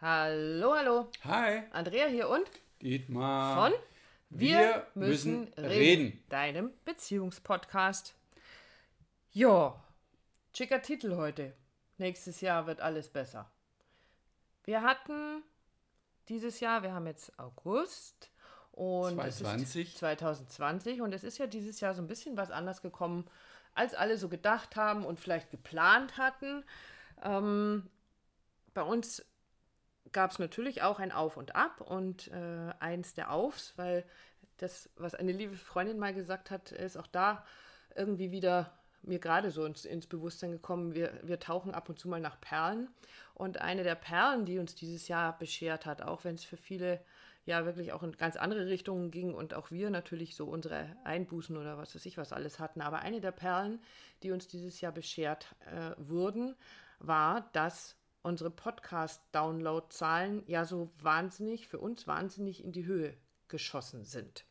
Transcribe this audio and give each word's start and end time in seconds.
Hallo, 0.00 0.74
hallo. 0.76 1.10
Hi, 1.24 1.62
Andrea 1.72 2.06
hier 2.06 2.28
und 2.28 2.44
Dietmar. 2.82 3.70
von 3.70 3.78
Wir 4.28 4.86
müssen 4.94 5.48
reden. 5.54 6.22
deinem 6.28 6.70
Beziehungspodcast. 6.84 8.14
Ja, 9.32 9.82
schicker 10.54 10.82
Titel 10.82 11.16
heute. 11.16 11.54
Nächstes 11.96 12.42
Jahr 12.42 12.66
wird 12.66 12.80
alles 12.82 13.08
besser. 13.08 13.50
Wir 14.64 14.82
hatten 14.82 15.42
dieses 16.28 16.60
Jahr, 16.60 16.82
wir 16.82 16.92
haben 16.92 17.06
jetzt 17.06 17.38
August 17.38 18.30
und 18.72 19.18
es 19.20 19.38
2020. 19.38 19.88
ist 19.88 19.98
2020 19.98 21.00
und 21.00 21.14
es 21.14 21.24
ist 21.24 21.38
ja 21.38 21.46
dieses 21.46 21.80
Jahr 21.80 21.94
so 21.94 22.02
ein 22.02 22.06
bisschen 22.08 22.36
was 22.36 22.50
anders 22.50 22.82
gekommen, 22.82 23.24
als 23.74 23.94
alle 23.94 24.18
so 24.18 24.28
gedacht 24.28 24.76
haben 24.76 25.06
und 25.06 25.20
vielleicht 25.20 25.50
geplant 25.50 26.18
hatten. 26.18 26.64
Ähm, 27.22 27.88
bei 28.74 28.82
uns 28.82 29.24
gab 30.16 30.30
es 30.30 30.38
natürlich 30.38 30.80
auch 30.80 30.98
ein 30.98 31.12
Auf 31.12 31.36
und 31.36 31.54
Ab 31.54 31.82
und 31.82 32.28
äh, 32.28 32.72
eins 32.80 33.12
der 33.12 33.30
Aufs, 33.30 33.74
weil 33.76 34.02
das, 34.56 34.88
was 34.96 35.14
eine 35.14 35.32
liebe 35.32 35.54
Freundin 35.56 35.98
mal 35.98 36.14
gesagt 36.14 36.50
hat, 36.50 36.72
ist 36.72 36.96
auch 36.96 37.06
da 37.06 37.44
irgendwie 37.94 38.30
wieder 38.30 38.72
mir 39.02 39.18
gerade 39.18 39.50
so 39.50 39.66
ins, 39.66 39.84
ins 39.84 40.06
Bewusstsein 40.06 40.52
gekommen. 40.52 40.94
Wir, 40.94 41.12
wir 41.22 41.38
tauchen 41.38 41.74
ab 41.74 41.90
und 41.90 41.98
zu 41.98 42.08
mal 42.08 42.18
nach 42.18 42.40
Perlen 42.40 42.88
und 43.34 43.60
eine 43.60 43.82
der 43.82 43.94
Perlen, 43.94 44.46
die 44.46 44.58
uns 44.58 44.74
dieses 44.74 45.06
Jahr 45.06 45.38
beschert 45.38 45.84
hat, 45.84 46.00
auch 46.00 46.24
wenn 46.24 46.36
es 46.36 46.44
für 46.44 46.56
viele 46.56 46.98
ja 47.44 47.66
wirklich 47.66 47.92
auch 47.92 48.02
in 48.02 48.12
ganz 48.12 48.36
andere 48.36 48.68
Richtungen 48.68 49.10
ging 49.10 49.34
und 49.34 49.52
auch 49.52 49.70
wir 49.70 49.90
natürlich 49.90 50.34
so 50.34 50.46
unsere 50.46 50.96
Einbußen 51.04 51.58
oder 51.58 51.76
was 51.76 51.94
weiß 51.94 52.06
ich 52.06 52.16
was 52.16 52.32
alles 52.32 52.58
hatten. 52.58 52.80
Aber 52.80 53.00
eine 53.00 53.20
der 53.20 53.32
Perlen, 53.32 53.80
die 54.22 54.32
uns 54.32 54.48
dieses 54.48 54.80
Jahr 54.80 54.92
beschert 54.92 55.54
äh, 55.66 55.90
wurden, 55.98 56.56
war, 57.00 57.50
dass 57.52 57.96
unsere 58.26 58.50
Podcast-Download-Zahlen 58.50 60.42
ja 60.46 60.64
so 60.64 60.90
wahnsinnig, 61.00 61.68
für 61.68 61.78
uns 61.78 62.06
wahnsinnig 62.06 62.62
in 62.62 62.72
die 62.72 62.84
Höhe 62.84 63.14
geschossen 63.48 64.04
sind. 64.04 64.44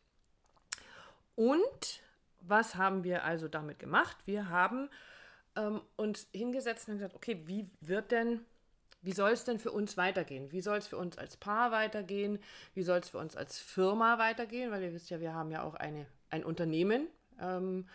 Und 1.36 2.02
was 2.40 2.76
haben 2.76 3.03
wir 3.03 3.26
also 3.26 3.48
damit 3.50 3.78
gemacht? 3.80 4.16
Wir 4.26 4.50
haben 4.50 4.90
ähm, 5.58 5.81
uns 5.98 6.28
hingesetzt 6.31 6.88
und 6.88 6.96
gesagt, 6.96 7.16
okay, 7.16 7.44
wie 7.46 7.70
wird 7.81 8.12
denn, 8.12 8.46
wie 9.02 9.12
soll 9.12 9.31
es 9.31 9.44
denn 9.44 9.59
für 9.59 9.72
uns 9.72 9.98
weitergehen? 9.98 10.52
Wie 10.53 10.62
soll 10.62 10.78
es 10.78 10.88
für 10.88 10.98
uns 10.98 11.18
als 11.18 11.36
Paar 11.36 11.72
weitergehen? 11.72 12.40
Wie 12.73 12.84
soll 12.84 13.00
es 13.00 13.09
für 13.09 13.18
uns 13.18 13.36
als 13.36 13.59
Firma 13.59 14.18
weitergehen? 14.18 14.72
Weil 14.72 14.84
ihr 14.84 14.94
wisst 14.94 15.09
ja, 15.09 15.20
wir 15.20 15.34
haben 15.34 15.52
ja 15.52 15.64
auch 15.64 15.76
eine, 15.76 16.06
ein 16.30 16.46
Unternehmen, 16.46 17.08
ähm, 17.42 17.90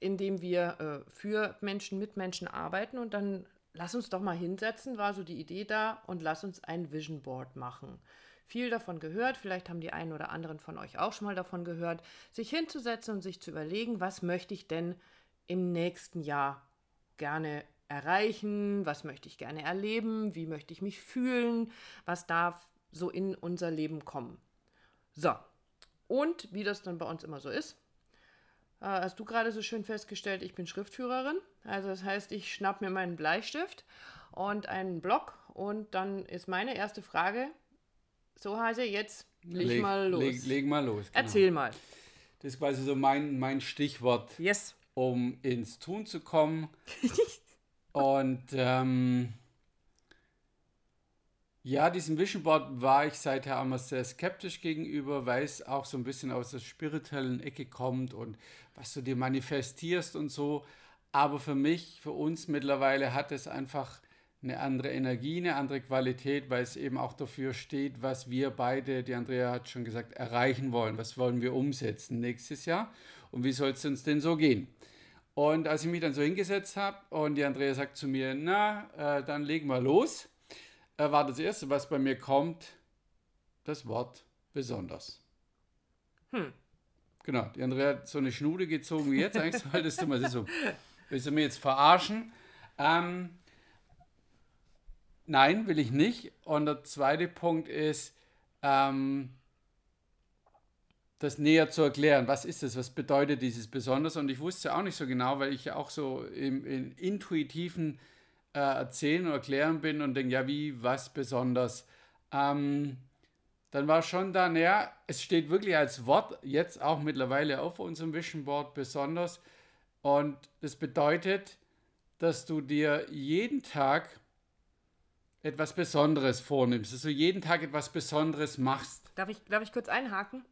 in 0.00 0.16
dem 0.16 0.40
wir 0.40 1.04
äh, 1.06 1.10
für 1.10 1.56
Menschen, 1.60 1.98
mit 1.98 2.16
Menschen 2.16 2.48
arbeiten 2.48 2.96
und 2.96 3.12
dann 3.12 3.44
lass 3.74 3.94
uns 3.94 4.08
doch 4.08 4.20
mal 4.20 4.36
hinsetzen, 4.36 4.96
war 4.96 5.12
so 5.12 5.22
die 5.22 5.38
Idee 5.38 5.64
da 5.64 6.02
und 6.06 6.22
lass 6.22 6.44
uns 6.44 6.62
ein 6.64 6.90
Vision 6.92 7.20
Board 7.22 7.56
machen. 7.56 8.00
Viel 8.46 8.70
davon 8.70 9.00
gehört, 9.00 9.36
vielleicht 9.36 9.68
haben 9.68 9.80
die 9.80 9.92
einen 9.92 10.12
oder 10.12 10.30
anderen 10.30 10.58
von 10.58 10.78
euch 10.78 10.98
auch 10.98 11.12
schon 11.12 11.26
mal 11.26 11.34
davon 11.34 11.64
gehört, 11.64 12.02
sich 12.32 12.50
hinzusetzen 12.50 13.14
und 13.14 13.22
sich 13.22 13.40
zu 13.40 13.50
überlegen, 13.50 14.00
was 14.00 14.22
möchte 14.22 14.54
ich 14.54 14.68
denn 14.68 14.94
im 15.46 15.72
nächsten 15.72 16.22
Jahr 16.22 16.66
gerne 17.16 17.64
erreichen, 17.88 18.86
was 18.86 19.04
möchte 19.04 19.28
ich 19.28 19.38
gerne 19.38 19.62
erleben, 19.62 20.34
wie 20.34 20.46
möchte 20.46 20.72
ich 20.72 20.82
mich 20.82 21.00
fühlen, 21.00 21.70
was 22.04 22.26
darf 22.26 22.66
so 22.92 23.10
in 23.10 23.34
unser 23.34 23.70
Leben 23.70 24.04
kommen. 24.04 24.40
So, 25.14 25.34
und 26.06 26.52
wie 26.52 26.64
das 26.64 26.82
dann 26.82 26.98
bei 26.98 27.06
uns 27.06 27.24
immer 27.24 27.40
so 27.40 27.50
ist, 27.50 27.76
hast 28.90 29.18
du 29.18 29.24
gerade 29.24 29.52
so 29.52 29.62
schön 29.62 29.84
festgestellt, 29.84 30.42
ich 30.42 30.54
bin 30.54 30.66
Schriftführerin. 30.66 31.36
Also 31.64 31.88
das 31.88 32.02
heißt, 32.04 32.32
ich 32.32 32.52
schnapp 32.52 32.80
mir 32.80 32.90
meinen 32.90 33.16
Bleistift 33.16 33.84
und 34.32 34.68
einen 34.68 35.00
Block 35.00 35.38
und 35.54 35.94
dann 35.94 36.24
ist 36.26 36.48
meine 36.48 36.76
erste 36.76 37.02
Frage, 37.02 37.48
so 38.38 38.58
heiße 38.58 38.82
jetzt 38.82 39.26
leg, 39.42 39.80
mal 39.80 40.08
los. 40.10 40.20
Leg, 40.22 40.44
leg 40.46 40.66
mal 40.66 40.84
los. 40.84 41.06
genau. 41.06 41.24
Erzähl 41.24 41.50
mal. 41.50 41.70
Das 42.40 42.52
ist 42.54 42.58
quasi 42.58 42.82
so 42.82 42.94
mein, 42.94 43.38
mein 43.38 43.60
Stichwort, 43.60 44.38
Yes. 44.38 44.74
um 44.94 45.38
ins 45.42 45.78
Tun 45.78 46.04
zu 46.06 46.20
kommen. 46.20 46.68
Und 47.92 48.42
ähm, 48.52 49.32
ja, 51.66 51.88
diesem 51.88 52.18
Vision 52.18 52.42
Board 52.42 52.82
war 52.82 53.06
ich 53.06 53.14
seither 53.14 53.60
immer 53.60 53.78
sehr 53.78 54.04
skeptisch 54.04 54.60
gegenüber, 54.60 55.24
weil 55.24 55.44
es 55.44 55.66
auch 55.66 55.86
so 55.86 55.96
ein 55.96 56.04
bisschen 56.04 56.30
aus 56.30 56.50
der 56.50 56.58
spirituellen 56.58 57.40
Ecke 57.40 57.64
kommt 57.64 58.12
und 58.12 58.36
was 58.74 58.92
du 58.92 59.00
dir 59.00 59.16
manifestierst 59.16 60.14
und 60.14 60.28
so. 60.28 60.66
Aber 61.10 61.40
für 61.40 61.54
mich, 61.54 62.00
für 62.02 62.10
uns 62.10 62.48
mittlerweile 62.48 63.14
hat 63.14 63.32
es 63.32 63.48
einfach 63.48 64.02
eine 64.42 64.60
andere 64.60 64.90
Energie, 64.90 65.38
eine 65.38 65.56
andere 65.56 65.80
Qualität, 65.80 66.50
weil 66.50 66.62
es 66.62 66.76
eben 66.76 66.98
auch 66.98 67.14
dafür 67.14 67.54
steht, 67.54 68.02
was 68.02 68.28
wir 68.28 68.50
beide, 68.50 69.02
die 69.02 69.14
Andrea 69.14 69.50
hat 69.50 69.70
schon 69.70 69.86
gesagt, 69.86 70.12
erreichen 70.12 70.70
wollen. 70.70 70.98
Was 70.98 71.16
wollen 71.16 71.40
wir 71.40 71.54
umsetzen 71.54 72.20
nächstes 72.20 72.66
Jahr 72.66 72.92
und 73.30 73.42
wie 73.42 73.52
soll 73.52 73.70
es 73.70 73.82
uns 73.86 74.02
denn 74.02 74.20
so 74.20 74.36
gehen? 74.36 74.68
Und 75.32 75.66
als 75.66 75.82
ich 75.82 75.90
mich 75.90 76.02
dann 76.02 76.12
so 76.12 76.20
hingesetzt 76.20 76.76
habe 76.76 76.98
und 77.08 77.36
die 77.36 77.44
Andrea 77.44 77.72
sagt 77.72 77.96
zu 77.96 78.06
mir, 78.06 78.34
na, 78.34 78.90
äh, 78.98 79.24
dann 79.24 79.44
legen 79.44 79.66
wir 79.68 79.80
los, 79.80 80.28
war 80.96 81.26
das 81.26 81.38
Erste, 81.38 81.68
was 81.70 81.88
bei 81.88 81.98
mir 81.98 82.18
kommt, 82.18 82.66
das 83.64 83.86
Wort 83.86 84.24
besonders. 84.52 85.20
Hm. 86.32 86.52
Genau, 87.24 87.50
die 87.54 87.62
Andrea 87.62 87.88
hat 87.88 88.08
so 88.08 88.18
eine 88.18 88.30
Schnude 88.30 88.66
gezogen 88.66 89.10
wie 89.10 89.20
jetzt. 89.20 89.36
Eigentlich 89.36 89.62
solltest 89.72 90.02
du 90.02 90.06
mal 90.06 90.28
so, 90.28 90.46
willst 91.08 91.26
du 91.26 91.30
mir 91.30 91.42
jetzt 91.42 91.58
verarschen? 91.58 92.32
Ähm, 92.76 93.30
nein, 95.26 95.66
will 95.66 95.78
ich 95.78 95.90
nicht. 95.90 96.32
Und 96.44 96.66
der 96.66 96.84
zweite 96.84 97.28
Punkt 97.28 97.68
ist, 97.68 98.14
ähm, 98.62 99.30
das 101.18 101.38
näher 101.38 101.70
zu 101.70 101.82
erklären. 101.82 102.28
Was 102.28 102.44
ist 102.44 102.62
das? 102.62 102.76
Was 102.76 102.90
bedeutet 102.90 103.40
dieses 103.40 103.68
besonders? 103.68 104.16
Und 104.16 104.28
ich 104.28 104.38
wusste 104.38 104.74
auch 104.74 104.82
nicht 104.82 104.96
so 104.96 105.06
genau, 105.06 105.38
weil 105.38 105.52
ich 105.52 105.64
ja 105.64 105.76
auch 105.76 105.90
so 105.90 106.24
im, 106.24 106.66
im 106.66 106.92
intuitiven 106.96 107.98
äh, 108.54 108.58
Erzählen 108.58 109.26
und 109.26 109.32
Erklären 109.32 109.80
bin 109.80 110.00
und 110.00 110.14
denke, 110.14 110.32
ja, 110.32 110.46
wie, 110.46 110.82
was 110.82 111.12
besonders? 111.12 111.86
Ähm, 112.32 112.96
dann 113.70 113.88
war 113.88 114.02
schon 114.02 114.32
da, 114.32 114.48
naja, 114.48 114.92
es 115.06 115.20
steht 115.20 115.50
wirklich 115.50 115.76
als 115.76 116.06
Wort 116.06 116.38
jetzt 116.42 116.80
auch 116.80 117.00
mittlerweile 117.00 117.60
auf 117.60 117.80
unserem 117.80 118.14
Vision 118.14 118.44
Board 118.44 118.72
besonders. 118.74 119.40
Und 120.02 120.36
das 120.60 120.76
bedeutet, 120.76 121.58
dass 122.18 122.46
du 122.46 122.60
dir 122.60 123.06
jeden 123.10 123.62
Tag 123.62 124.08
etwas 125.42 125.74
Besonderes 125.74 126.40
vornimmst, 126.40 126.92
dass 126.92 127.02
du 127.02 127.10
jeden 127.10 127.42
Tag 127.42 127.62
etwas 127.62 127.90
Besonderes 127.90 128.58
machst. 128.58 129.10
Darf 129.14 129.28
ich, 129.28 129.42
darf 129.44 129.62
ich 129.62 129.72
kurz 129.72 129.88
einhaken? 129.88 130.44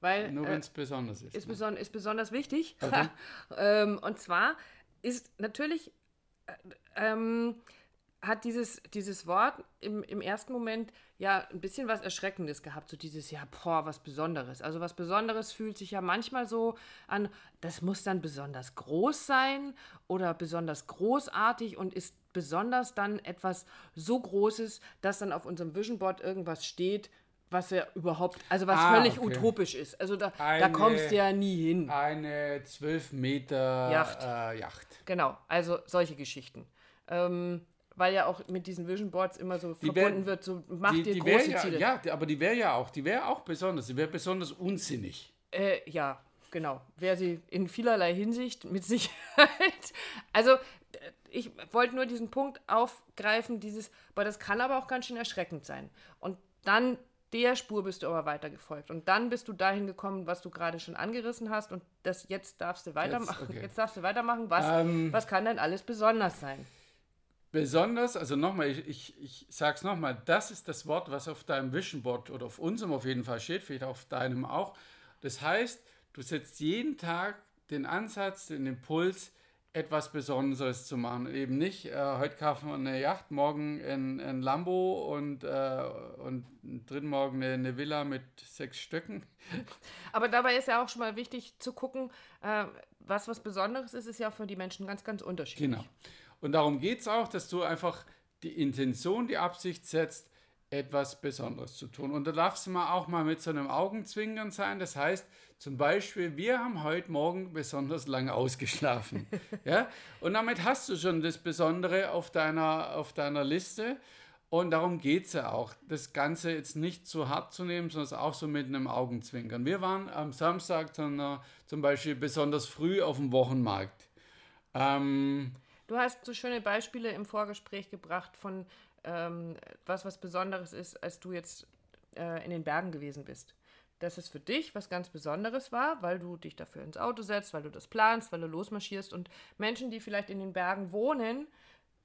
Weil 0.00 0.32
Nur 0.32 0.46
äh, 0.46 0.52
wenn 0.52 0.60
es 0.60 0.70
besonders 0.70 1.22
ist. 1.22 1.34
ist, 1.34 1.46
ne? 1.46 1.52
beson 1.52 1.76
ist 1.76 1.92
besonders 1.92 2.32
wichtig. 2.32 2.76
Okay. 2.80 3.08
ähm, 3.58 3.98
und 4.02 4.18
zwar 4.18 4.56
ist 5.02 5.38
natürlich, 5.38 5.88
äh, 5.88 5.92
ähm, 6.96 7.56
hat 8.22 8.44
dieses, 8.44 8.82
dieses 8.92 9.26
Wort 9.26 9.64
im, 9.80 10.02
im 10.02 10.20
ersten 10.20 10.52
Moment 10.52 10.92
ja 11.18 11.46
ein 11.50 11.60
bisschen 11.60 11.88
was 11.88 12.02
Erschreckendes 12.02 12.62
gehabt. 12.62 12.90
So 12.90 12.96
dieses, 12.96 13.30
ja, 13.30 13.46
boah, 13.50 13.86
was 13.86 13.98
Besonderes. 13.98 14.60
Also 14.60 14.80
was 14.80 14.94
Besonderes 14.94 15.52
fühlt 15.52 15.78
sich 15.78 15.92
ja 15.92 16.02
manchmal 16.02 16.46
so 16.46 16.76
an, 17.06 17.28
das 17.60 17.80
muss 17.80 18.02
dann 18.02 18.20
besonders 18.20 18.74
groß 18.74 19.26
sein 19.26 19.74
oder 20.06 20.34
besonders 20.34 20.86
großartig 20.86 21.78
und 21.78 21.94
ist 21.94 22.14
besonders 22.32 22.94
dann 22.94 23.18
etwas 23.20 23.64
so 23.94 24.20
Großes, 24.20 24.80
dass 25.00 25.18
dann 25.18 25.32
auf 25.32 25.46
unserem 25.46 25.74
Vision 25.74 25.98
Board 25.98 26.20
irgendwas 26.20 26.66
steht, 26.66 27.10
was 27.50 27.70
ja 27.70 27.86
überhaupt, 27.94 28.38
also 28.48 28.66
was 28.66 28.78
Ah, 28.78 28.94
völlig 28.96 29.18
okay. 29.18 29.36
utopisch 29.36 29.74
ist. 29.74 30.00
Also 30.00 30.16
da, 30.16 30.32
da 30.36 30.44
Eine- 30.46 30.72
kommst 30.72 31.10
du 31.10 31.16
ja 31.16 31.32
nie 31.32 31.68
hin. 31.68 31.90
Eine 31.90 32.62
12 32.64 33.12
Meter 33.12 33.90
Yacht. 33.90 34.22
Äh, 34.22 34.60
Yacht. 34.60 34.86
Genau, 35.04 35.36
also 35.48 35.78
solche 35.86 36.14
Geschichten. 36.14 36.66
Ähm, 37.08 37.66
weil 37.96 38.14
ja 38.14 38.26
auch 38.26 38.46
mit 38.48 38.66
diesen 38.66 38.86
Vision 38.86 39.10
Boards 39.10 39.36
immer 39.36 39.58
so 39.58 39.74
Die 39.74 39.86
verbunden 39.86 40.20
wär- 40.20 40.26
wird, 40.26 40.44
so 40.44 40.62
mach 40.68 40.92
Die, 40.92 41.02
dir 41.02 41.14
die 41.14 41.20
große 41.20 41.50
ja, 41.50 41.58
Ziele. 41.58 41.78
ja, 41.78 41.98
die- 41.98 42.10
aber 42.10 42.24
die 42.24 42.38
wäre 42.38 42.54
ja 42.54 42.74
auch, 42.74 42.88
die 42.90 43.04
wäre 43.04 43.26
auch 43.26 43.40
besonders. 43.40 43.88
Die 43.88 43.96
wäre 43.96 44.08
besonders 44.08 44.52
unsinnig. 44.52 45.32
Äh, 45.50 45.80
ja, 45.90 46.20
genau. 46.52 46.80
Wäre 46.96 47.16
sie 47.16 47.40
in 47.50 47.68
vielerlei 47.68 48.14
Hinsicht 48.14 48.64
mit 48.64 48.84
Sicherheit. 48.84 49.12
Also, 50.32 50.52
äh, 50.52 50.58
ich 51.30 51.50
wollte 51.72 51.94
nur 51.96 52.06
diesen 52.06 52.30
Punkt 52.30 52.60
aufgreifen, 52.68 53.58
dieses, 53.60 53.90
aber 54.14 54.24
das 54.24 54.38
kann 54.38 54.60
aber 54.60 54.78
auch 54.78 54.86
ganz 54.86 55.06
schön 55.06 55.16
erschreckend 55.16 55.64
sein. 55.66 55.90
Und 56.20 56.38
dann 56.64 56.96
der 57.32 57.56
Spur 57.56 57.84
bist 57.84 58.02
du 58.02 58.08
aber 58.08 58.26
weitergefolgt. 58.26 58.90
Und 58.90 59.08
dann 59.08 59.30
bist 59.30 59.48
du 59.48 59.52
dahin 59.52 59.86
gekommen, 59.86 60.26
was 60.26 60.42
du 60.42 60.50
gerade 60.50 60.80
schon 60.80 60.96
angerissen 60.96 61.50
hast. 61.50 61.72
Und 61.72 61.82
das 62.02 62.28
jetzt 62.28 62.60
darfst 62.60 62.86
du 62.86 62.94
weitermachen. 62.94 63.46
Jetzt, 63.48 63.58
okay. 63.58 63.70
darfst 63.76 63.96
du 63.96 64.02
weitermachen. 64.02 64.50
Was, 64.50 64.64
Ähm, 64.66 65.12
was 65.12 65.26
kann 65.26 65.44
denn 65.44 65.58
alles 65.58 65.82
besonders 65.82 66.40
sein? 66.40 66.66
Besonders, 67.52 68.16
also 68.16 68.36
nochmal, 68.36 68.68
ich, 68.68 68.86
ich, 68.86 69.22
ich 69.22 69.46
sag's 69.50 69.82
nochmal, 69.82 70.22
das 70.24 70.52
ist 70.52 70.68
das 70.68 70.86
Wort, 70.86 71.10
was 71.10 71.26
auf 71.26 71.42
deinem 71.42 71.72
Vision 71.72 72.02
Board 72.02 72.30
oder 72.30 72.46
auf 72.46 72.60
unserem 72.60 72.92
auf 72.92 73.04
jeden 73.04 73.24
Fall 73.24 73.40
steht, 73.40 73.62
vielleicht 73.64 73.82
auf 73.82 74.04
deinem 74.04 74.44
auch. 74.44 74.76
Das 75.20 75.40
heißt, 75.40 75.82
du 76.12 76.22
setzt 76.22 76.60
jeden 76.60 76.96
Tag 76.96 77.42
den 77.70 77.86
Ansatz, 77.86 78.46
den 78.46 78.66
Impuls, 78.66 79.32
etwas 79.72 80.10
Besonderes 80.10 80.86
zu 80.86 80.96
machen. 80.96 81.32
Eben 81.32 81.56
nicht, 81.56 81.86
äh, 81.86 82.18
heute 82.18 82.36
kaufen 82.36 82.68
wir 82.68 82.74
eine 82.74 83.00
Yacht, 83.00 83.30
morgen 83.30 83.80
ein, 83.84 84.20
ein 84.20 84.42
Lambo 84.42 85.14
und, 85.14 85.44
äh, 85.44 85.84
und 86.18 86.44
dritten 86.62 87.08
Morgen 87.08 87.36
eine, 87.42 87.54
eine, 87.54 87.76
Villa 87.76 88.04
mit 88.04 88.22
sechs 88.42 88.80
Stöcken. 88.80 89.24
Aber 90.12 90.28
dabei 90.28 90.56
ist 90.56 90.66
ja 90.66 90.82
auch 90.82 90.88
schon 90.88 91.00
mal 91.00 91.14
wichtig 91.14 91.58
zu 91.60 91.72
gucken, 91.72 92.10
äh, 92.42 92.64
was 92.98 93.28
was 93.28 93.40
Besonderes 93.40 93.94
ist, 93.94 94.06
ist 94.06 94.18
ja 94.18 94.30
für 94.30 94.46
die 94.46 94.56
Menschen 94.56 94.86
ganz, 94.86 95.04
ganz 95.04 95.22
unterschiedlich. 95.22 95.70
Genau. 95.70 95.84
Und 96.40 96.52
darum 96.52 96.80
geht 96.80 97.00
es 97.00 97.08
auch, 97.08 97.28
dass 97.28 97.48
du 97.48 97.62
einfach 97.62 98.04
die 98.42 98.60
Intention, 98.60 99.28
die 99.28 99.36
Absicht 99.36 99.86
setzt, 99.86 100.29
etwas 100.70 101.20
Besonderes 101.20 101.76
zu 101.76 101.88
tun. 101.88 102.12
Und 102.12 102.26
da 102.26 102.32
darfst 102.32 102.66
du 102.66 102.70
mal 102.70 102.92
auch 102.92 103.08
mal 103.08 103.24
mit 103.24 103.42
so 103.42 103.50
einem 103.50 103.68
Augenzwinkern 103.68 104.52
sein. 104.52 104.78
Das 104.78 104.94
heißt, 104.94 105.26
zum 105.58 105.76
Beispiel, 105.76 106.36
wir 106.36 106.60
haben 106.60 106.84
heute 106.84 107.10
Morgen 107.10 107.52
besonders 107.52 108.06
lange 108.06 108.32
ausgeschlafen. 108.32 109.26
ja? 109.64 109.88
Und 110.20 110.34
damit 110.34 110.64
hast 110.64 110.88
du 110.88 110.96
schon 110.96 111.22
das 111.22 111.38
Besondere 111.38 112.12
auf 112.12 112.30
deiner, 112.30 112.94
auf 112.94 113.12
deiner 113.12 113.42
Liste. 113.42 113.96
Und 114.48 114.70
darum 114.70 114.98
geht 114.98 115.26
es 115.26 115.32
ja 115.32 115.52
auch, 115.52 115.74
das 115.88 116.12
Ganze 116.12 116.52
jetzt 116.52 116.76
nicht 116.76 117.06
zu 117.06 117.28
hart 117.28 117.52
zu 117.52 117.64
nehmen, 117.64 117.90
sondern 117.90 118.18
auch 118.18 118.34
so 118.34 118.48
mit 118.48 118.66
einem 118.66 118.88
Augenzwinkern. 118.88 119.64
Wir 119.64 119.80
waren 119.80 120.08
am 120.08 120.32
Samstag 120.32 120.94
zum 120.94 121.82
Beispiel 121.82 122.16
besonders 122.16 122.66
früh 122.66 123.00
auf 123.00 123.16
dem 123.16 123.30
Wochenmarkt. 123.30 124.08
Ähm, 124.74 125.52
du 125.86 125.96
hast 125.96 126.24
so 126.24 126.34
schöne 126.34 126.60
Beispiele 126.60 127.10
im 127.10 127.24
Vorgespräch 127.24 127.90
gebracht 127.90 128.36
von 128.36 128.66
ähm, 129.04 129.56
was 129.86 130.04
was 130.04 130.18
Besonderes 130.18 130.72
ist, 130.72 131.02
als 131.02 131.20
du 131.20 131.32
jetzt 131.32 131.66
äh, 132.16 132.44
in 132.44 132.50
den 132.50 132.64
Bergen 132.64 132.92
gewesen 132.92 133.24
bist. 133.24 133.54
Dass 133.98 134.18
es 134.18 134.28
für 134.28 134.40
dich 134.40 134.74
was 134.74 134.88
ganz 134.88 135.10
Besonderes 135.10 135.72
war, 135.72 136.00
weil 136.02 136.18
du 136.18 136.36
dich 136.36 136.56
dafür 136.56 136.82
ins 136.82 136.96
Auto 136.96 137.22
setzt, 137.22 137.52
weil 137.52 137.62
du 137.62 137.70
das 137.70 137.86
planst, 137.86 138.32
weil 138.32 138.40
du 138.40 138.46
losmarschierst. 138.46 139.12
Und 139.12 139.28
Menschen, 139.58 139.90
die 139.90 140.00
vielleicht 140.00 140.30
in 140.30 140.40
den 140.40 140.52
Bergen 140.52 140.92
wohnen, 140.92 141.46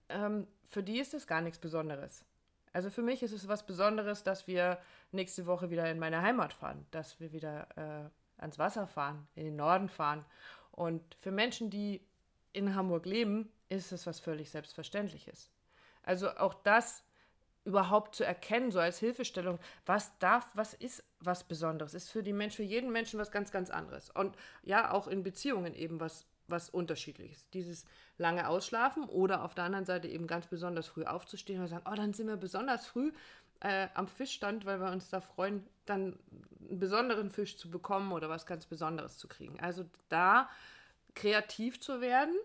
ähm, 0.10 0.48
für 0.64 0.84
die 0.84 1.00
ist 1.00 1.14
es 1.14 1.28
gar 1.28 1.42
nichts 1.42 1.60
Besonderes. 1.60 2.26
Also 2.74 2.90
für 2.90 3.02
mich 3.02 3.24
ist 3.24 3.32
es 3.32 3.48
was 3.48 3.66
Besonderes, 3.66 4.24
dass 4.24 4.48
wir 4.48 4.78
nächste 5.12 5.46
Woche 5.46 5.70
wieder 5.70 5.90
in 5.90 5.98
meine 5.98 6.22
Heimat 6.22 6.52
fahren, 6.52 6.86
dass 6.92 7.22
wir 7.22 7.32
wieder 7.32 7.68
äh, 7.78 8.42
ans 8.42 8.60
Wasser 8.60 8.86
fahren, 8.86 9.28
in 9.36 9.46
den 9.46 9.56
Norden 9.56 9.88
fahren. 9.88 10.26
Und 10.72 11.16
für 11.16 11.32
Menschen, 11.32 11.70
die 11.70 12.02
in 12.52 12.76
Hamburg 12.76 13.06
leben, 13.06 13.50
ist 13.70 13.94
es 13.94 14.06
was 14.06 14.20
völlig 14.20 14.50
Selbstverständliches. 14.50 15.50
Also 16.06 16.30
auch 16.38 16.54
das 16.54 17.04
überhaupt 17.66 18.16
zu 18.16 18.24
erkennen, 18.24 18.72
so 18.72 18.80
als 18.80 19.00
Hilfestellung, 19.00 19.60
was 19.86 20.18
darf, 20.20 20.48
was 20.54 20.74
ist 20.74 21.04
was 21.20 21.44
Besonderes, 21.44 21.96
ist 21.96 22.12
für 22.12 22.22
die 22.22 22.34
Menschen, 22.34 22.58
für 22.58 22.64
jeden 22.64 22.92
Menschen 22.92 23.20
was 23.20 23.32
ganz, 23.32 23.52
ganz 23.52 23.72
anderes. 23.72 24.12
Und 24.12 24.36
ja, 24.64 24.92
auch 24.92 25.08
in 25.08 25.24
Beziehungen 25.24 25.74
eben 25.74 26.00
was, 26.00 26.26
was 26.48 26.70
unterschiedliches. 26.70 27.50
Dieses 27.50 27.86
lange 28.18 28.48
Ausschlafen 28.48 29.06
oder 29.06 29.44
auf 29.44 29.56
der 29.56 29.64
anderen 29.64 29.86
Seite 29.86 30.08
eben 30.08 30.28
ganz 30.28 30.46
besonders 30.48 30.88
früh 30.88 31.06
aufzustehen 31.06 31.60
und 31.60 31.68
sagen, 31.68 31.86
oh, 31.92 31.96
dann 31.96 32.14
sind 32.14 32.28
wir 32.28 32.38
besonders 32.38 32.86
früh 32.86 33.12
äh, 33.62 33.88
am 33.96 34.08
Fischstand, 34.08 34.66
weil 34.66 34.80
wir 34.80 34.92
uns 34.92 35.10
da 35.10 35.22
freuen, 35.22 35.66
dann 35.88 36.20
einen 36.70 36.80
besonderen 36.80 37.32
Fisch 37.32 37.58
zu 37.58 37.70
bekommen 37.72 38.12
oder 38.12 38.30
was 38.30 38.46
ganz 38.46 38.68
Besonderes 38.68 39.18
zu 39.18 39.28
kriegen. 39.28 39.60
Also 39.60 39.86
da 40.10 40.50
kreativ 41.16 41.80
zu 41.80 42.02
werden 42.02 42.36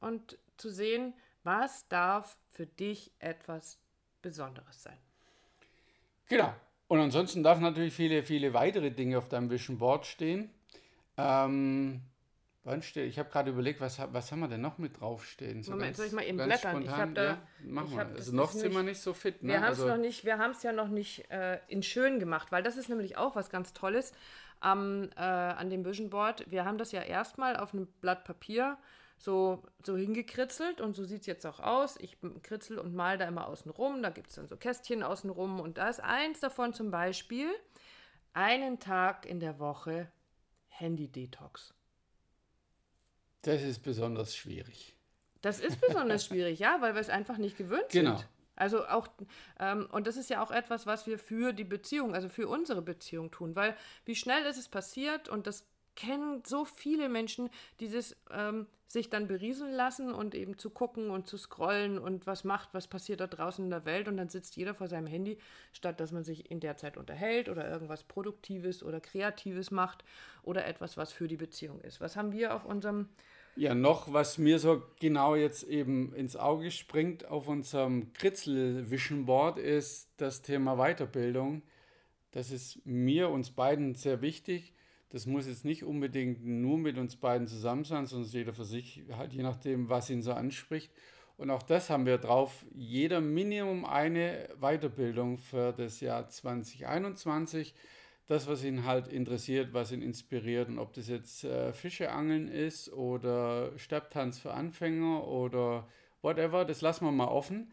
und 0.00 0.38
zu 0.56 0.70
sehen, 0.70 1.12
was 1.42 1.88
darf 1.88 2.36
für 2.50 2.66
dich 2.66 3.12
etwas 3.18 3.78
Besonderes 4.22 4.82
sein? 4.82 4.98
Genau. 6.28 6.54
Und 6.88 6.98
ansonsten 6.98 7.42
darf 7.42 7.60
natürlich 7.60 7.94
viele, 7.94 8.22
viele 8.22 8.52
weitere 8.52 8.90
Dinge 8.90 9.18
auf 9.18 9.28
deinem 9.28 9.50
Vision 9.50 9.78
Board 9.78 10.06
stehen. 10.06 10.50
Ähm, 11.16 12.02
wann 12.64 12.82
steht, 12.82 13.08
ich 13.08 13.18
habe 13.18 13.30
gerade 13.30 13.50
überlegt, 13.50 13.80
was, 13.80 14.00
was 14.12 14.32
haben 14.32 14.40
wir 14.40 14.48
denn 14.48 14.60
noch 14.60 14.78
mit 14.78 15.00
draufstehen? 15.00 15.62
So 15.62 15.72
Moment, 15.72 15.88
ganz, 15.88 15.96
soll 15.98 16.06
ich 16.06 16.12
mal 16.12 16.24
eben 16.24 16.36
blättern? 16.36 16.82
Spontan, 16.82 17.08
ich 17.10 17.14
da, 17.14 17.24
ja, 17.24 17.38
machen 17.62 17.96
wir. 17.96 18.06
Also 18.06 18.34
noch 18.34 18.50
sind 18.50 18.72
wir 18.72 18.82
nicht 18.82 19.00
so 19.00 19.14
fit. 19.14 19.42
Ne? 19.42 19.52
Wir 19.52 19.60
haben 19.60 19.72
es 19.72 19.80
also, 19.80 19.96
noch 19.96 20.62
ja 20.62 20.72
noch 20.72 20.88
nicht 20.88 21.30
äh, 21.30 21.58
in 21.68 21.82
schön 21.82 22.18
gemacht, 22.18 22.50
weil 22.50 22.62
das 22.62 22.76
ist 22.76 22.88
nämlich 22.88 23.16
auch 23.16 23.36
was 23.36 23.50
ganz 23.50 23.72
Tolles 23.72 24.12
am, 24.60 25.10
äh, 25.16 25.20
an 25.20 25.70
dem 25.70 25.84
Vision 25.84 26.10
Board. 26.10 26.50
Wir 26.50 26.64
haben 26.64 26.78
das 26.78 26.92
ja 26.92 27.02
erstmal 27.02 27.56
auf 27.56 27.72
einem 27.72 27.86
Blatt 28.00 28.24
Papier 28.24 28.78
so, 29.20 29.62
so 29.84 29.96
hingekritzelt 29.96 30.80
und 30.80 30.96
so 30.96 31.04
sieht 31.04 31.20
es 31.20 31.26
jetzt 31.26 31.46
auch 31.46 31.60
aus. 31.60 31.96
Ich 32.00 32.16
kritzel 32.42 32.78
und 32.78 32.94
mal 32.94 33.18
da 33.18 33.28
immer 33.28 33.46
außen 33.48 33.70
rum. 33.70 34.02
Da 34.02 34.08
gibt 34.08 34.30
es 34.30 34.36
dann 34.36 34.48
so 34.48 34.56
Kästchen 34.56 35.02
außen 35.02 35.28
rum 35.28 35.60
und 35.60 35.76
da 35.76 35.90
ist 35.90 36.00
eins 36.00 36.40
davon 36.40 36.72
zum 36.72 36.90
Beispiel 36.90 37.50
einen 38.32 38.80
Tag 38.80 39.26
in 39.26 39.38
der 39.38 39.58
Woche 39.58 40.10
Handy-Detox. 40.68 41.74
Das 43.42 43.62
ist 43.62 43.80
besonders 43.80 44.34
schwierig. 44.34 44.96
Das 45.42 45.60
ist 45.60 45.80
besonders 45.80 46.24
schwierig, 46.24 46.58
ja, 46.58 46.78
weil 46.80 46.94
wir 46.94 47.00
es 47.00 47.10
einfach 47.10 47.36
nicht 47.36 47.58
gewöhnt 47.58 47.90
genau. 47.90 48.16
sind. 48.16 48.28
Also 48.56 48.86
auch, 48.86 49.08
ähm, 49.58 49.86
und 49.90 50.06
das 50.06 50.16
ist 50.16 50.30
ja 50.30 50.42
auch 50.42 50.50
etwas, 50.50 50.86
was 50.86 51.06
wir 51.06 51.18
für 51.18 51.52
die 51.52 51.64
Beziehung, 51.64 52.14
also 52.14 52.28
für 52.28 52.48
unsere 52.48 52.82
Beziehung 52.82 53.30
tun, 53.30 53.54
weil 53.56 53.76
wie 54.04 54.14
schnell 54.14 54.44
ist 54.44 54.58
es 54.58 54.68
passiert 54.68 55.28
und 55.28 55.46
das 55.46 55.66
kennen 56.00 56.42
so 56.46 56.64
viele 56.64 57.08
Menschen 57.08 57.50
dieses 57.78 58.16
ähm, 58.30 58.66
sich 58.86 59.10
dann 59.10 59.28
berieseln 59.28 59.72
lassen 59.72 60.12
und 60.12 60.34
eben 60.34 60.58
zu 60.58 60.70
gucken 60.70 61.10
und 61.10 61.28
zu 61.28 61.36
scrollen 61.36 61.98
und 61.98 62.26
was 62.26 62.42
macht, 62.42 62.70
was 62.72 62.88
passiert 62.88 63.20
da 63.20 63.26
draußen 63.26 63.64
in 63.64 63.70
der 63.70 63.84
Welt 63.84 64.08
und 64.08 64.16
dann 64.16 64.28
sitzt 64.28 64.56
jeder 64.56 64.74
vor 64.74 64.88
seinem 64.88 65.06
Handy, 65.06 65.38
statt 65.72 66.00
dass 66.00 66.10
man 66.10 66.24
sich 66.24 66.50
in 66.50 66.58
der 66.58 66.76
Zeit 66.76 66.96
unterhält 66.96 67.48
oder 67.48 67.70
irgendwas 67.70 68.02
Produktives 68.02 68.82
oder 68.82 69.00
Kreatives 69.00 69.70
macht 69.70 70.04
oder 70.42 70.66
etwas, 70.66 70.96
was 70.96 71.12
für 71.12 71.28
die 71.28 71.36
Beziehung 71.36 71.80
ist. 71.82 72.00
Was 72.00 72.16
haben 72.16 72.32
wir 72.32 72.54
auf 72.54 72.64
unserem 72.64 73.08
ja, 73.56 73.74
noch, 73.74 74.12
was 74.12 74.38
mir 74.38 74.58
so 74.58 74.82
genau 75.00 75.34
jetzt 75.34 75.64
eben 75.64 76.14
ins 76.14 76.36
Auge 76.36 76.70
springt 76.70 77.26
auf 77.26 77.48
unserem 77.48 78.12
Kritzel-Vision 78.14 79.26
Board, 79.26 79.58
ist 79.58 80.08
das 80.16 80.40
Thema 80.40 80.76
Weiterbildung. 80.76 81.62
Das 82.30 82.52
ist 82.52 82.84
mir, 82.86 83.28
uns 83.28 83.50
beiden 83.50 83.96
sehr 83.96 84.22
wichtig. 84.22 84.72
Das 85.10 85.26
muss 85.26 85.46
jetzt 85.46 85.64
nicht 85.64 85.84
unbedingt 85.84 86.44
nur 86.44 86.78
mit 86.78 86.96
uns 86.96 87.16
beiden 87.16 87.46
zusammen 87.46 87.84
sein, 87.84 88.06
sondern 88.06 88.30
jeder 88.30 88.54
für 88.54 88.64
sich, 88.64 89.02
halt 89.12 89.32
je 89.32 89.42
nachdem, 89.42 89.88
was 89.88 90.08
ihn 90.08 90.22
so 90.22 90.32
anspricht. 90.32 90.92
Und 91.36 91.50
auch 91.50 91.62
das 91.62 91.90
haben 91.90 92.06
wir 92.06 92.18
drauf. 92.18 92.66
Jeder 92.74 93.20
Minimum 93.20 93.84
eine 93.84 94.48
Weiterbildung 94.60 95.38
für 95.38 95.72
das 95.72 96.00
Jahr 96.00 96.28
2021. 96.28 97.74
Das, 98.26 98.46
was 98.46 98.62
ihn 98.62 98.84
halt 98.84 99.08
interessiert, 99.08 99.72
was 99.72 99.90
ihn 99.90 100.02
inspiriert. 100.02 100.68
Und 100.68 100.78
ob 100.78 100.92
das 100.92 101.08
jetzt 101.08 101.42
äh, 101.44 101.72
Fischeangeln 101.72 102.46
ist 102.46 102.92
oder 102.92 103.72
Stepptanz 103.78 104.38
für 104.38 104.52
Anfänger 104.52 105.26
oder 105.26 105.88
whatever, 106.22 106.64
das 106.64 106.82
lassen 106.82 107.06
wir 107.06 107.12
mal 107.12 107.28
offen. 107.28 107.72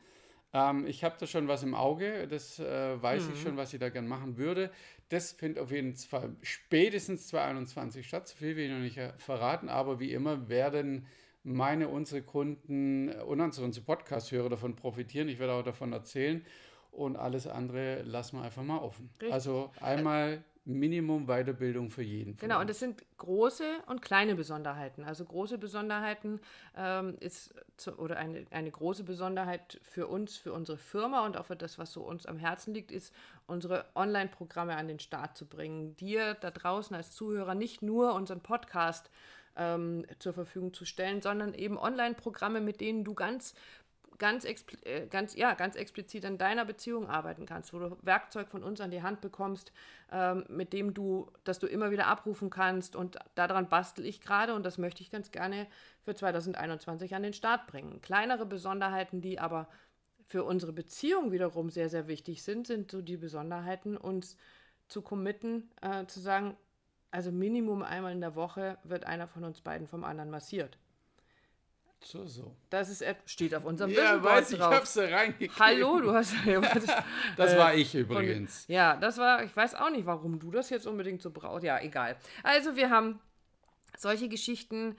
Ähm, 0.54 0.88
ich 0.88 1.04
habe 1.04 1.16
da 1.20 1.28
schon 1.28 1.48
was 1.48 1.64
im 1.64 1.76
Auge, 1.76 2.28
das 2.28 2.60
äh, 2.60 3.02
weiß 3.02 3.28
mhm. 3.28 3.34
ich 3.34 3.42
schon, 3.42 3.58
was 3.58 3.74
ich 3.74 3.80
da 3.80 3.90
gerne 3.90 4.08
machen 4.08 4.38
würde. 4.38 4.72
Das 5.10 5.32
findet 5.32 5.64
auf 5.64 5.72
jeden 5.72 5.96
Fall 5.96 6.36
spätestens 6.42 7.28
2021 7.28 8.08
statt. 8.08 8.28
So 8.28 8.36
viel 8.36 8.56
will 8.56 8.66
ich 8.66 8.72
noch 8.72 8.80
nicht 8.80 8.98
äh, 8.98 9.14
verraten, 9.18 9.70
aber 9.70 10.00
wie 10.00 10.12
immer 10.14 10.50
werden 10.50 11.06
meine, 11.44 11.88
unsere 11.88 12.22
Kunden 12.22 13.10
und 13.10 13.40
unsere 13.40 13.86
Podcast-Hörer 13.86 14.50
davon 14.50 14.76
profitieren. 14.76 15.30
Ich 15.30 15.40
werde 15.40 15.54
auch 15.54 15.64
davon 15.64 15.94
erzählen 15.94 16.46
und 16.92 17.16
alles 17.16 17.48
andere 17.48 18.02
lassen 18.04 18.38
wir 18.38 18.44
einfach 18.44 18.64
mal 18.64 18.80
offen. 18.80 19.10
Richtig. 19.14 19.32
Also 19.32 19.72
einmal 19.80 20.44
Minimum 20.68 21.28
Weiterbildung 21.28 21.90
für 21.90 22.04
jeden. 22.04 22.36
Genau, 22.38 22.60
und 22.60 22.70
das 22.70 22.80
sind 22.80 23.04
große 23.18 23.64
und 23.88 24.02
kleine 24.02 24.36
Besonderheiten. 24.36 25.04
Also 25.04 25.24
große 25.24 25.58
Besonderheiten 25.58 26.42
ähm, 26.76 27.16
ist 27.20 27.54
zu, 27.78 27.98
oder 27.98 28.18
eine, 28.18 28.46
eine 28.52 28.70
große 28.70 29.04
Besonderheit 29.04 29.80
für 29.82 30.08
uns, 30.08 30.38
für 30.38 30.52
unsere 30.52 30.78
Firma 30.78 31.26
und 31.26 31.38
auch 31.38 31.46
für 31.46 31.56
das, 31.56 31.80
was 31.80 31.94
so 31.94 32.02
uns 32.02 32.26
am 32.26 32.38
Herzen 32.38 32.74
liegt, 32.74 32.92
ist, 32.92 33.14
unsere 33.46 33.86
Online-Programme 33.96 34.76
an 34.76 34.88
den 34.88 35.00
Start 35.00 35.38
zu 35.38 35.46
bringen. 35.46 35.96
Dir 35.96 36.34
da 36.34 36.52
draußen 36.52 36.96
als 36.96 37.12
Zuhörer 37.12 37.56
nicht 37.56 37.82
nur 37.82 38.14
unseren 38.14 38.42
Podcast 38.42 39.10
ähm, 39.56 40.06
zur 40.20 40.34
Verfügung 40.34 40.74
zu 40.74 40.86
stellen, 40.86 41.22
sondern 41.22 41.54
eben 41.54 41.78
Online-Programme, 41.78 42.62
mit 42.62 42.82
denen 42.82 43.04
du 43.04 43.14
ganz 43.14 43.56
ganz, 44.18 44.46
äh, 44.46 45.08
ganz, 45.10 45.36
ja, 45.36 45.54
ganz 45.54 45.76
explizit 45.76 46.26
an 46.26 46.38
deiner 46.38 46.66
Beziehung 46.66 47.08
arbeiten 47.08 47.46
kannst, 47.46 47.74
wo 47.74 47.80
du 47.80 47.98
Werkzeug 48.02 48.50
von 48.50 48.64
uns 48.64 48.82
an 48.82 48.92
die 48.92 49.02
Hand 49.02 49.22
bekommst, 49.22 49.72
ähm, 50.12 50.46
mit 50.50 50.74
dem 50.74 50.94
du, 50.94 51.32
das 51.44 51.60
du 51.60 51.68
immer 51.68 51.92
wieder 51.92 52.08
abrufen 52.08 52.50
kannst. 52.50 52.96
Und 52.96 53.18
daran 53.36 53.70
bastel 53.70 54.06
ich 54.06 54.22
gerade 54.22 54.54
und 54.54 54.66
das 54.66 54.78
möchte 54.78 55.02
ich 55.02 55.12
ganz 55.12 55.32
gerne 55.32 55.68
für 56.04 56.16
2021 56.16 57.16
an 57.16 57.24
den 57.24 57.34
Start 57.34 57.68
bringen. 57.68 58.02
Kleinere 58.02 58.46
Besonderheiten, 58.46 59.22
die 59.22 59.40
aber 59.40 59.68
für 60.26 60.44
unsere 60.44 60.74
Beziehung 60.74 61.32
wiederum 61.32 61.70
sehr, 61.70 61.90
sehr 61.90 62.08
wichtig 62.08 62.44
sind, 62.44 62.68
sind 62.68 62.92
so 62.92 63.02
die 63.02 63.18
Besonderheiten, 63.18 63.96
uns 63.96 64.38
zu 64.88 65.02
committen, 65.02 65.72
äh, 65.82 66.06
zu 66.06 66.20
sagen, 66.20 66.58
also 67.12 67.32
Minimum 67.32 67.82
einmal 67.84 68.12
in 68.12 68.22
der 68.22 68.36
Woche 68.36 68.78
wird 68.84 69.06
einer 69.06 69.28
von 69.28 69.44
uns 69.44 69.62
beiden 69.62 69.88
vom 69.88 70.04
anderen 70.04 70.30
massiert. 70.30 70.78
So, 72.04 72.26
so. 72.26 72.56
Das 72.70 72.90
ist, 72.90 73.04
steht 73.26 73.54
auf 73.56 73.66
unserem 73.66 73.92
Ja, 73.92 74.24
weiß 74.24 74.52
ich, 74.52 74.60
drauf. 74.60 74.74
hab's 74.74 74.94
da 74.94 75.06
reingekriegt. 75.06 75.60
Hallo, 75.60 76.00
du 76.00 76.14
hast. 76.14 76.34
das 77.38 77.58
war 77.58 77.74
ich 77.74 77.94
übrigens. 77.96 78.66
Und, 78.68 78.74
ja, 78.74 78.96
das 78.96 79.18
war, 79.18 79.44
ich 79.44 79.56
weiß 79.56 79.76
auch 79.76 79.90
nicht, 79.90 80.06
warum 80.06 80.40
du 80.40 80.52
das 80.52 80.70
jetzt 80.70 80.88
unbedingt 80.88 81.22
so 81.22 81.32
brauchst. 81.32 81.64
Ja, 81.64 81.80
egal. 81.82 82.16
Also, 82.44 82.76
wir 82.76 82.90
haben 82.90 83.20
solche 83.98 84.30
Geschichten, 84.30 84.96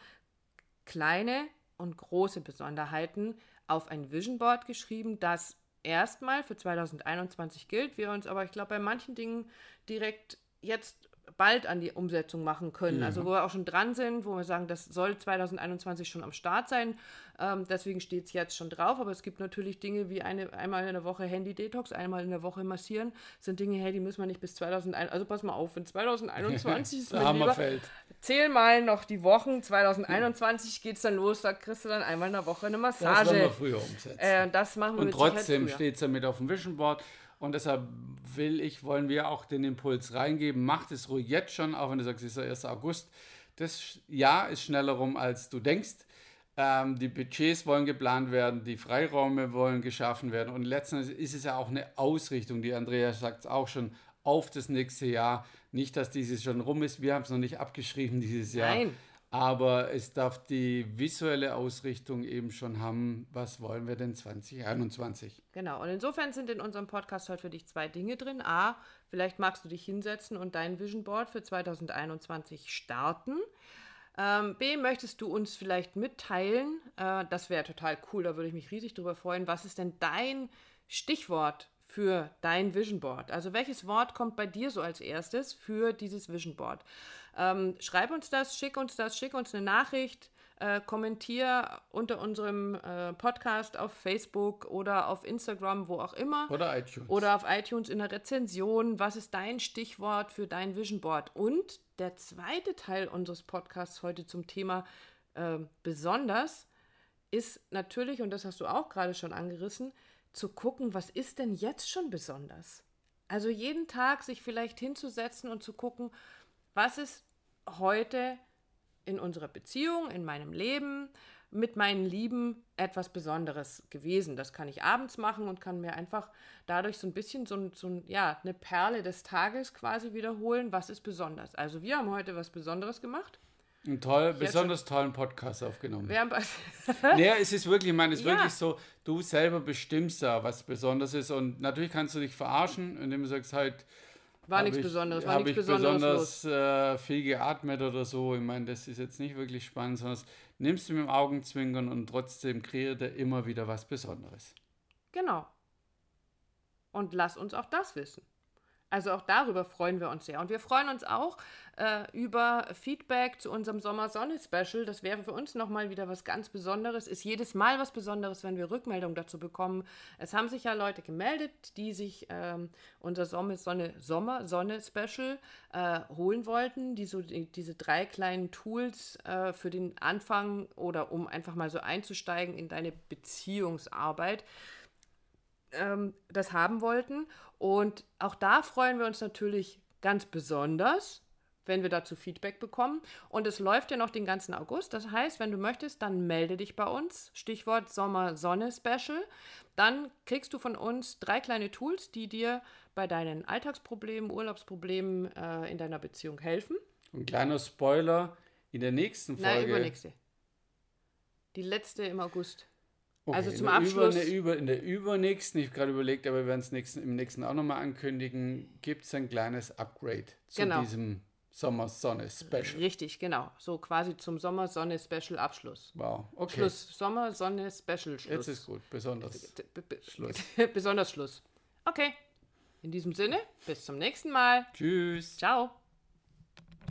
kleine, 0.84 1.46
und 1.78 1.96
große 1.96 2.40
Besonderheiten 2.40 3.36
auf 3.66 3.88
ein 3.88 4.10
Vision 4.10 4.38
Board 4.38 4.66
geschrieben, 4.66 5.18
das 5.20 5.56
erstmal 5.82 6.42
für 6.42 6.56
2021 6.56 7.68
gilt, 7.68 7.96
wir 7.96 8.10
uns 8.10 8.26
aber, 8.26 8.44
ich 8.44 8.50
glaube, 8.50 8.70
bei 8.70 8.78
manchen 8.78 9.14
Dingen 9.14 9.50
direkt 9.88 10.38
jetzt 10.60 11.08
bald 11.36 11.66
an 11.66 11.80
die 11.80 11.92
Umsetzung 11.92 12.44
machen 12.44 12.72
können. 12.72 13.00
Ja. 13.00 13.06
Also 13.06 13.24
wo 13.24 13.30
wir 13.30 13.44
auch 13.44 13.50
schon 13.50 13.64
dran 13.64 13.94
sind, 13.94 14.24
wo 14.24 14.36
wir 14.36 14.44
sagen, 14.44 14.66
das 14.66 14.86
soll 14.86 15.16
2021 15.16 16.08
schon 16.08 16.24
am 16.24 16.32
Start 16.32 16.68
sein. 16.68 16.94
Ähm, 17.40 17.66
deswegen 17.68 18.00
steht 18.00 18.26
es 18.26 18.32
jetzt 18.32 18.56
schon 18.56 18.70
drauf. 18.70 18.98
Aber 18.98 19.10
es 19.10 19.22
gibt 19.22 19.38
natürlich 19.38 19.78
Dinge 19.78 20.10
wie 20.10 20.22
eine, 20.22 20.52
einmal 20.52 20.86
in 20.86 20.94
der 20.94 21.04
Woche 21.04 21.24
Handy-Detox, 21.24 21.92
einmal 21.92 22.24
in 22.24 22.30
der 22.30 22.42
Woche 22.42 22.64
massieren. 22.64 23.12
Das 23.36 23.46
sind 23.46 23.60
Dinge, 23.60 23.78
hey, 23.78 23.92
die 23.92 24.00
müssen 24.00 24.20
wir 24.20 24.26
nicht 24.26 24.40
bis 24.40 24.54
2021. 24.56 25.12
Also 25.12 25.24
pass 25.24 25.42
mal 25.42 25.52
auf, 25.52 25.76
wenn 25.76 25.86
2021 25.86 26.98
ist 27.02 27.12
mir 27.12 27.32
lieber, 27.32 27.56
zähl 28.20 28.48
mal 28.48 28.82
noch 28.82 29.04
die 29.04 29.22
Wochen. 29.22 29.62
2021 29.62 30.82
geht 30.82 30.96
es 30.96 31.02
dann 31.02 31.16
los, 31.16 31.42
da 31.42 31.52
kriegst 31.52 31.84
du 31.84 31.88
dann 31.88 32.02
einmal 32.02 32.28
in 32.28 32.34
der 32.34 32.46
Woche 32.46 32.66
eine 32.66 32.78
Massage. 32.78 33.20
Das 33.20 33.28
wollen 33.28 33.40
wir 33.40 33.50
früher 33.50 33.76
umsetzen. 33.76 34.18
Äh, 34.18 34.50
das 34.50 34.76
machen 34.76 34.96
wir 34.96 35.02
Und 35.02 35.12
trotzdem 35.12 35.68
steht 35.68 35.94
es 35.94 36.00
ja 36.00 36.08
mit 36.08 36.24
auf 36.24 36.38
dem 36.38 36.48
Vision 36.48 36.76
Board. 36.76 37.02
Und 37.38 37.52
deshalb 37.52 37.88
will 38.34 38.60
ich, 38.60 38.82
wollen 38.82 39.08
wir 39.08 39.28
auch 39.28 39.44
den 39.44 39.64
Impuls 39.64 40.12
reingeben. 40.12 40.64
Macht 40.64 40.90
es 40.90 41.08
ruhig 41.08 41.28
jetzt 41.28 41.54
schon, 41.54 41.74
auch 41.74 41.90
wenn 41.90 41.98
du 41.98 42.04
sagst, 42.04 42.24
es 42.24 42.30
ist 42.30 42.36
der 42.36 42.50
1. 42.50 42.64
August. 42.64 43.10
Das 43.56 43.98
Jahr 44.08 44.48
ist 44.48 44.62
schneller 44.62 44.92
rum, 44.92 45.16
als 45.16 45.48
du 45.48 45.60
denkst. 45.60 45.96
Ähm, 46.56 46.98
die 46.98 47.08
Budgets 47.08 47.66
wollen 47.66 47.86
geplant 47.86 48.32
werden, 48.32 48.64
die 48.64 48.76
Freiräume 48.76 49.52
wollen 49.52 49.80
geschaffen 49.80 50.32
werden. 50.32 50.52
Und 50.52 50.64
letztendlich 50.64 51.16
ist 51.16 51.34
es 51.34 51.44
ja 51.44 51.56
auch 51.56 51.68
eine 51.68 51.86
Ausrichtung, 51.96 52.62
die 52.62 52.74
Andrea 52.74 53.12
sagt 53.12 53.40
es 53.40 53.46
auch 53.46 53.68
schon, 53.68 53.92
auf 54.24 54.50
das 54.50 54.68
nächste 54.68 55.06
Jahr. 55.06 55.46
Nicht, 55.70 55.96
dass 55.96 56.10
dieses 56.10 56.42
schon 56.42 56.60
rum 56.60 56.82
ist. 56.82 57.00
Wir 57.00 57.14
haben 57.14 57.22
es 57.22 57.30
noch 57.30 57.38
nicht 57.38 57.60
abgeschrieben 57.60 58.20
dieses 58.20 58.54
Jahr. 58.54 58.74
Nein. 58.74 58.94
Aber 59.30 59.92
es 59.92 60.14
darf 60.14 60.46
die 60.46 60.86
visuelle 60.98 61.54
Ausrichtung 61.54 62.24
eben 62.24 62.50
schon 62.50 62.80
haben, 62.80 63.26
was 63.30 63.60
wollen 63.60 63.86
wir 63.86 63.94
denn 63.94 64.14
2021? 64.14 65.42
Genau, 65.52 65.82
und 65.82 65.88
insofern 65.88 66.32
sind 66.32 66.48
in 66.48 66.62
unserem 66.62 66.86
Podcast 66.86 67.28
heute 67.28 67.42
für 67.42 67.50
dich 67.50 67.66
zwei 67.66 67.88
Dinge 67.88 68.16
drin. 68.16 68.40
A, 68.40 68.78
vielleicht 69.08 69.38
magst 69.38 69.64
du 69.64 69.68
dich 69.68 69.84
hinsetzen 69.84 70.38
und 70.38 70.54
dein 70.54 70.78
Vision 70.78 71.04
Board 71.04 71.28
für 71.28 71.42
2021 71.42 72.72
starten. 72.72 73.36
Ähm, 74.16 74.56
B, 74.58 74.78
möchtest 74.78 75.20
du 75.20 75.28
uns 75.28 75.56
vielleicht 75.56 75.94
mitteilen, 75.94 76.80
äh, 76.96 77.24
das 77.28 77.50
wäre 77.50 77.64
total 77.64 77.98
cool, 78.12 78.24
da 78.24 78.34
würde 78.34 78.48
ich 78.48 78.54
mich 78.54 78.70
riesig 78.70 78.94
drüber 78.94 79.14
freuen, 79.14 79.46
was 79.46 79.64
ist 79.64 79.78
denn 79.78 79.92
dein 80.00 80.48
Stichwort 80.88 81.68
für 81.88 82.30
dein 82.42 82.74
Vision 82.74 83.00
Board? 83.00 83.30
Also 83.30 83.52
welches 83.52 83.86
Wort 83.86 84.14
kommt 84.14 84.36
bei 84.36 84.46
dir 84.46 84.70
so 84.70 84.82
als 84.82 85.00
erstes 85.00 85.54
für 85.54 85.92
dieses 85.92 86.30
Vision 86.30 86.54
Board? 86.54 86.84
Ähm, 87.36 87.74
schreib 87.80 88.10
uns 88.10 88.30
das, 88.30 88.56
schick 88.56 88.76
uns 88.76 88.94
das, 88.94 89.16
schick 89.16 89.34
uns 89.34 89.54
eine 89.54 89.64
Nachricht, 89.64 90.30
äh, 90.60 90.80
kommentier 90.84 91.80
unter 91.90 92.20
unserem 92.20 92.74
äh, 92.74 93.12
Podcast 93.14 93.78
auf 93.78 93.92
Facebook 93.92 94.66
oder 94.66 95.08
auf 95.08 95.24
Instagram, 95.24 95.88
wo 95.88 96.00
auch 96.00 96.12
immer. 96.12 96.50
Oder 96.50 96.76
iTunes. 96.76 97.08
Oder 97.08 97.36
auf 97.36 97.44
iTunes 97.48 97.88
in 97.88 97.98
der 97.98 98.12
Rezension. 98.12 98.98
Was 98.98 99.16
ist 99.16 99.32
dein 99.32 99.58
Stichwort 99.58 100.30
für 100.30 100.46
dein 100.46 100.76
Vision 100.76 101.00
Board? 101.00 101.34
Und 101.34 101.80
der 101.98 102.16
zweite 102.16 102.76
Teil 102.76 103.08
unseres 103.08 103.42
Podcasts 103.42 104.02
heute 104.02 104.26
zum 104.26 104.46
Thema 104.46 104.84
äh, 105.34 105.58
besonders 105.82 106.66
ist 107.30 107.60
natürlich, 107.70 108.20
und 108.20 108.30
das 108.30 108.44
hast 108.44 108.60
du 108.60 108.66
auch 108.66 108.88
gerade 108.88 109.14
schon 109.14 109.32
angerissen, 109.32 109.92
zu 110.38 110.48
gucken, 110.48 110.94
was 110.94 111.10
ist 111.10 111.38
denn 111.38 111.54
jetzt 111.54 111.90
schon 111.90 112.10
besonders? 112.10 112.82
Also 113.28 113.48
jeden 113.48 113.88
Tag 113.88 114.22
sich 114.22 114.40
vielleicht 114.42 114.78
hinzusetzen 114.78 115.50
und 115.50 115.62
zu 115.62 115.72
gucken, 115.72 116.10
was 116.74 116.96
ist 116.96 117.24
heute 117.68 118.38
in 119.04 119.18
unserer 119.18 119.48
Beziehung, 119.48 120.10
in 120.10 120.24
meinem 120.24 120.52
Leben 120.52 121.10
mit 121.50 121.76
meinen 121.76 122.04
Lieben 122.04 122.62
etwas 122.76 123.08
Besonderes 123.08 123.82
gewesen. 123.90 124.36
Das 124.36 124.52
kann 124.52 124.68
ich 124.68 124.82
abends 124.82 125.16
machen 125.16 125.48
und 125.48 125.60
kann 125.60 125.80
mir 125.80 125.94
einfach 125.94 126.30
dadurch 126.66 126.98
so 126.98 127.06
ein 127.06 127.14
bisschen 127.14 127.46
so, 127.46 127.70
so 127.72 128.02
ja, 128.06 128.38
eine 128.42 128.52
Perle 128.52 129.02
des 129.02 129.22
Tages 129.22 129.72
quasi 129.72 130.12
wiederholen. 130.12 130.72
Was 130.72 130.90
ist 130.90 131.00
besonders? 131.00 131.54
Also 131.54 131.82
wir 131.82 131.96
haben 131.96 132.10
heute 132.10 132.36
was 132.36 132.50
Besonderes 132.50 133.00
gemacht. 133.00 133.38
Einen 133.86 134.00
toll, 134.00 134.34
besonders 134.34 134.84
tollen 134.84 135.12
Podcast 135.12 135.62
aufgenommen. 135.62 136.08
Wir 136.08 136.20
haben 136.20 136.30
ja, 137.16 137.36
es 137.36 137.52
ist 137.52 137.66
wirklich, 137.66 137.90
ich 137.90 137.96
meine, 137.96 138.14
es 138.14 138.20
ist 138.20 138.26
ja. 138.26 138.32
wirklich 138.32 138.52
so, 138.52 138.78
du 139.04 139.22
selber 139.22 139.60
bestimmst 139.60 140.20
ja, 140.20 140.42
was 140.42 140.62
besonders 140.62 141.14
ist. 141.14 141.30
Und 141.30 141.60
natürlich 141.60 141.90
kannst 141.90 142.14
du 142.14 142.20
dich 142.20 142.34
verarschen, 142.34 143.00
indem 143.00 143.22
du 143.22 143.28
sagst 143.28 143.52
halt, 143.52 143.86
war 144.48 144.62
nichts 144.62 144.80
Besonderes, 144.80 145.26
war 145.26 145.40
nichts 145.40 145.66
Besonderes. 145.66 146.42
besonders 146.42 146.44
äh, 146.44 146.98
viel 146.98 147.22
geatmet 147.22 147.82
oder 147.82 148.06
so. 148.06 148.34
Ich 148.34 148.40
meine, 148.40 148.64
das 148.64 148.88
ist 148.88 148.98
jetzt 148.98 149.20
nicht 149.20 149.36
wirklich 149.36 149.66
spannend, 149.66 149.98
sondern 149.98 150.18
nimmst 150.58 150.88
du 150.88 150.94
mit 150.94 151.02
dem 151.02 151.10
Augenzwinkern 151.10 151.90
und 151.90 152.06
trotzdem 152.06 152.62
kreiert 152.62 153.02
er 153.02 153.14
immer 153.14 153.44
wieder 153.44 153.68
was 153.68 153.84
Besonderes. 153.84 154.54
Genau. 155.12 155.46
Und 156.92 157.12
lass 157.12 157.36
uns 157.36 157.52
auch 157.52 157.66
das 157.66 157.94
wissen. 157.94 158.22
Also 158.90 159.12
auch 159.12 159.22
darüber 159.22 159.64
freuen 159.64 160.00
wir 160.00 160.08
uns 160.08 160.26
sehr. 160.26 160.40
Und 160.40 160.48
wir 160.48 160.60
freuen 160.60 160.88
uns 160.88 161.04
auch 161.04 161.36
äh, 161.76 162.10
über 162.12 162.66
Feedback 162.72 163.40
zu 163.40 163.50
unserem 163.50 163.80
Sommer-Sonne-Special. 163.80 164.86
Das 164.86 165.02
wäre 165.02 165.22
für 165.22 165.32
uns 165.32 165.54
nochmal 165.54 165.90
wieder 165.90 166.08
was 166.08 166.24
ganz 166.24 166.48
Besonderes. 166.48 167.06
Ist 167.06 167.22
jedes 167.22 167.54
Mal 167.54 167.78
was 167.78 167.92
Besonderes, 167.92 168.44
wenn 168.44 168.56
wir 168.56 168.70
Rückmeldungen 168.70 169.14
dazu 169.14 169.38
bekommen. 169.38 169.84
Es 170.16 170.32
haben 170.32 170.48
sich 170.48 170.64
ja 170.64 170.72
Leute 170.72 171.02
gemeldet, 171.02 171.76
die 171.76 171.92
sich 171.92 172.28
ähm, 172.30 172.70
unser 173.00 173.26
Sommer-Sonne-Special 173.26 175.38
äh, 175.74 176.00
holen 176.16 176.46
wollten, 176.46 176.94
die 176.94 177.04
so 177.04 177.20
die, 177.20 177.44
diese 177.44 177.74
drei 177.74 178.06
kleinen 178.06 178.50
Tools 178.50 179.16
äh, 179.24 179.52
für 179.52 179.68
den 179.68 179.98
Anfang 180.00 180.66
oder 180.76 181.12
um 181.12 181.26
einfach 181.26 181.54
mal 181.54 181.68
so 181.68 181.80
einzusteigen 181.80 182.56
in 182.56 182.68
deine 182.68 182.92
Beziehungsarbeit 183.10 184.44
ähm, 185.78 186.14
das 186.28 186.52
haben 186.52 186.80
wollten. 186.80 187.26
Und 187.58 188.04
auch 188.18 188.34
da 188.34 188.62
freuen 188.62 188.98
wir 188.98 189.06
uns 189.06 189.20
natürlich 189.20 189.80
ganz 190.00 190.26
besonders, 190.26 191.22
wenn 191.66 191.82
wir 191.82 191.90
dazu 191.90 192.16
Feedback 192.16 192.60
bekommen. 192.60 193.02
Und 193.28 193.46
es 193.46 193.58
läuft 193.58 193.90
ja 193.90 193.96
noch 193.96 194.10
den 194.10 194.24
ganzen 194.24 194.54
August. 194.54 194.94
Das 194.94 195.10
heißt, 195.10 195.38
wenn 195.40 195.50
du 195.50 195.58
möchtest, 195.58 196.02
dann 196.02 196.26
melde 196.26 196.56
dich 196.56 196.76
bei 196.76 196.86
uns. 196.86 197.30
Stichwort 197.34 197.92
Sommer-Sonne-Special. 197.92 199.22
Dann 199.76 200.10
kriegst 200.24 200.52
du 200.52 200.58
von 200.58 200.76
uns 200.76 201.18
drei 201.18 201.40
kleine 201.40 201.70
Tools, 201.70 202.10
die 202.10 202.28
dir 202.28 202.62
bei 202.94 203.06
deinen 203.06 203.44
Alltagsproblemen, 203.44 204.30
Urlaubsproblemen 204.30 205.34
äh, 205.36 205.70
in 205.70 205.78
deiner 205.78 205.98
Beziehung 205.98 206.40
helfen. 206.40 206.76
Ein 207.12 207.26
kleiner 207.26 207.58
Spoiler 207.58 208.36
in 208.72 208.80
der 208.80 208.92
nächsten 208.92 209.36
Folge. 209.36 209.60
Nein, 209.60 209.68
übernächste. 209.68 210.12
Die 211.56 211.62
letzte 211.62 212.04
im 212.04 212.20
August. 212.20 212.66
Okay, 213.28 213.36
also 213.36 213.50
zum 213.50 213.68
Abschluss. 213.68 214.16
Über, 214.16 214.24
über, 214.24 214.56
in 214.56 214.66
der 214.66 214.82
übernächsten, 214.82 215.60
ich 215.60 215.66
habe 215.66 215.76
gerade 215.76 215.92
überlegt, 215.92 216.26
aber 216.26 216.38
wir 216.38 216.46
werden 216.46 216.60
es 216.60 216.72
nächsten, 216.72 217.02
im 217.02 217.14
nächsten 217.14 217.44
auch 217.44 217.52
nochmal 217.52 217.82
ankündigen, 217.82 218.78
gibt 218.80 219.04
es 219.04 219.14
ein 219.14 219.28
kleines 219.28 219.78
Upgrade 219.78 220.24
zu 220.48 220.62
genau. 220.62 220.80
diesem 220.80 221.20
Sommer-Sonne-Special. 221.50 222.78
Richtig, 222.78 223.18
genau. 223.18 223.50
So 223.58 223.76
quasi 223.76 224.16
zum 224.16 224.38
Sommer-Sonne-Special 224.38 225.38
Abschluss. 225.38 225.92
Wow, 225.94 226.24
okay. 226.36 226.60
Schluss. 226.60 226.88
Sommer-Sonne-Special 226.96 228.18
Schluss. 228.18 228.24
Jetzt 228.24 228.48
ist 228.48 228.64
gut, 228.64 228.80
besonders 228.88 229.52
Schluss. 230.08 230.36
besonders 230.72 231.10
Schluss. 231.10 231.42
Okay. 231.84 232.14
In 232.80 232.92
diesem 232.92 233.12
Sinne, 233.12 233.38
bis 233.66 233.84
zum 233.84 233.98
nächsten 233.98 234.30
Mal. 234.30 234.64
Tschüss. 234.72 235.36
Ciao. 235.36 235.70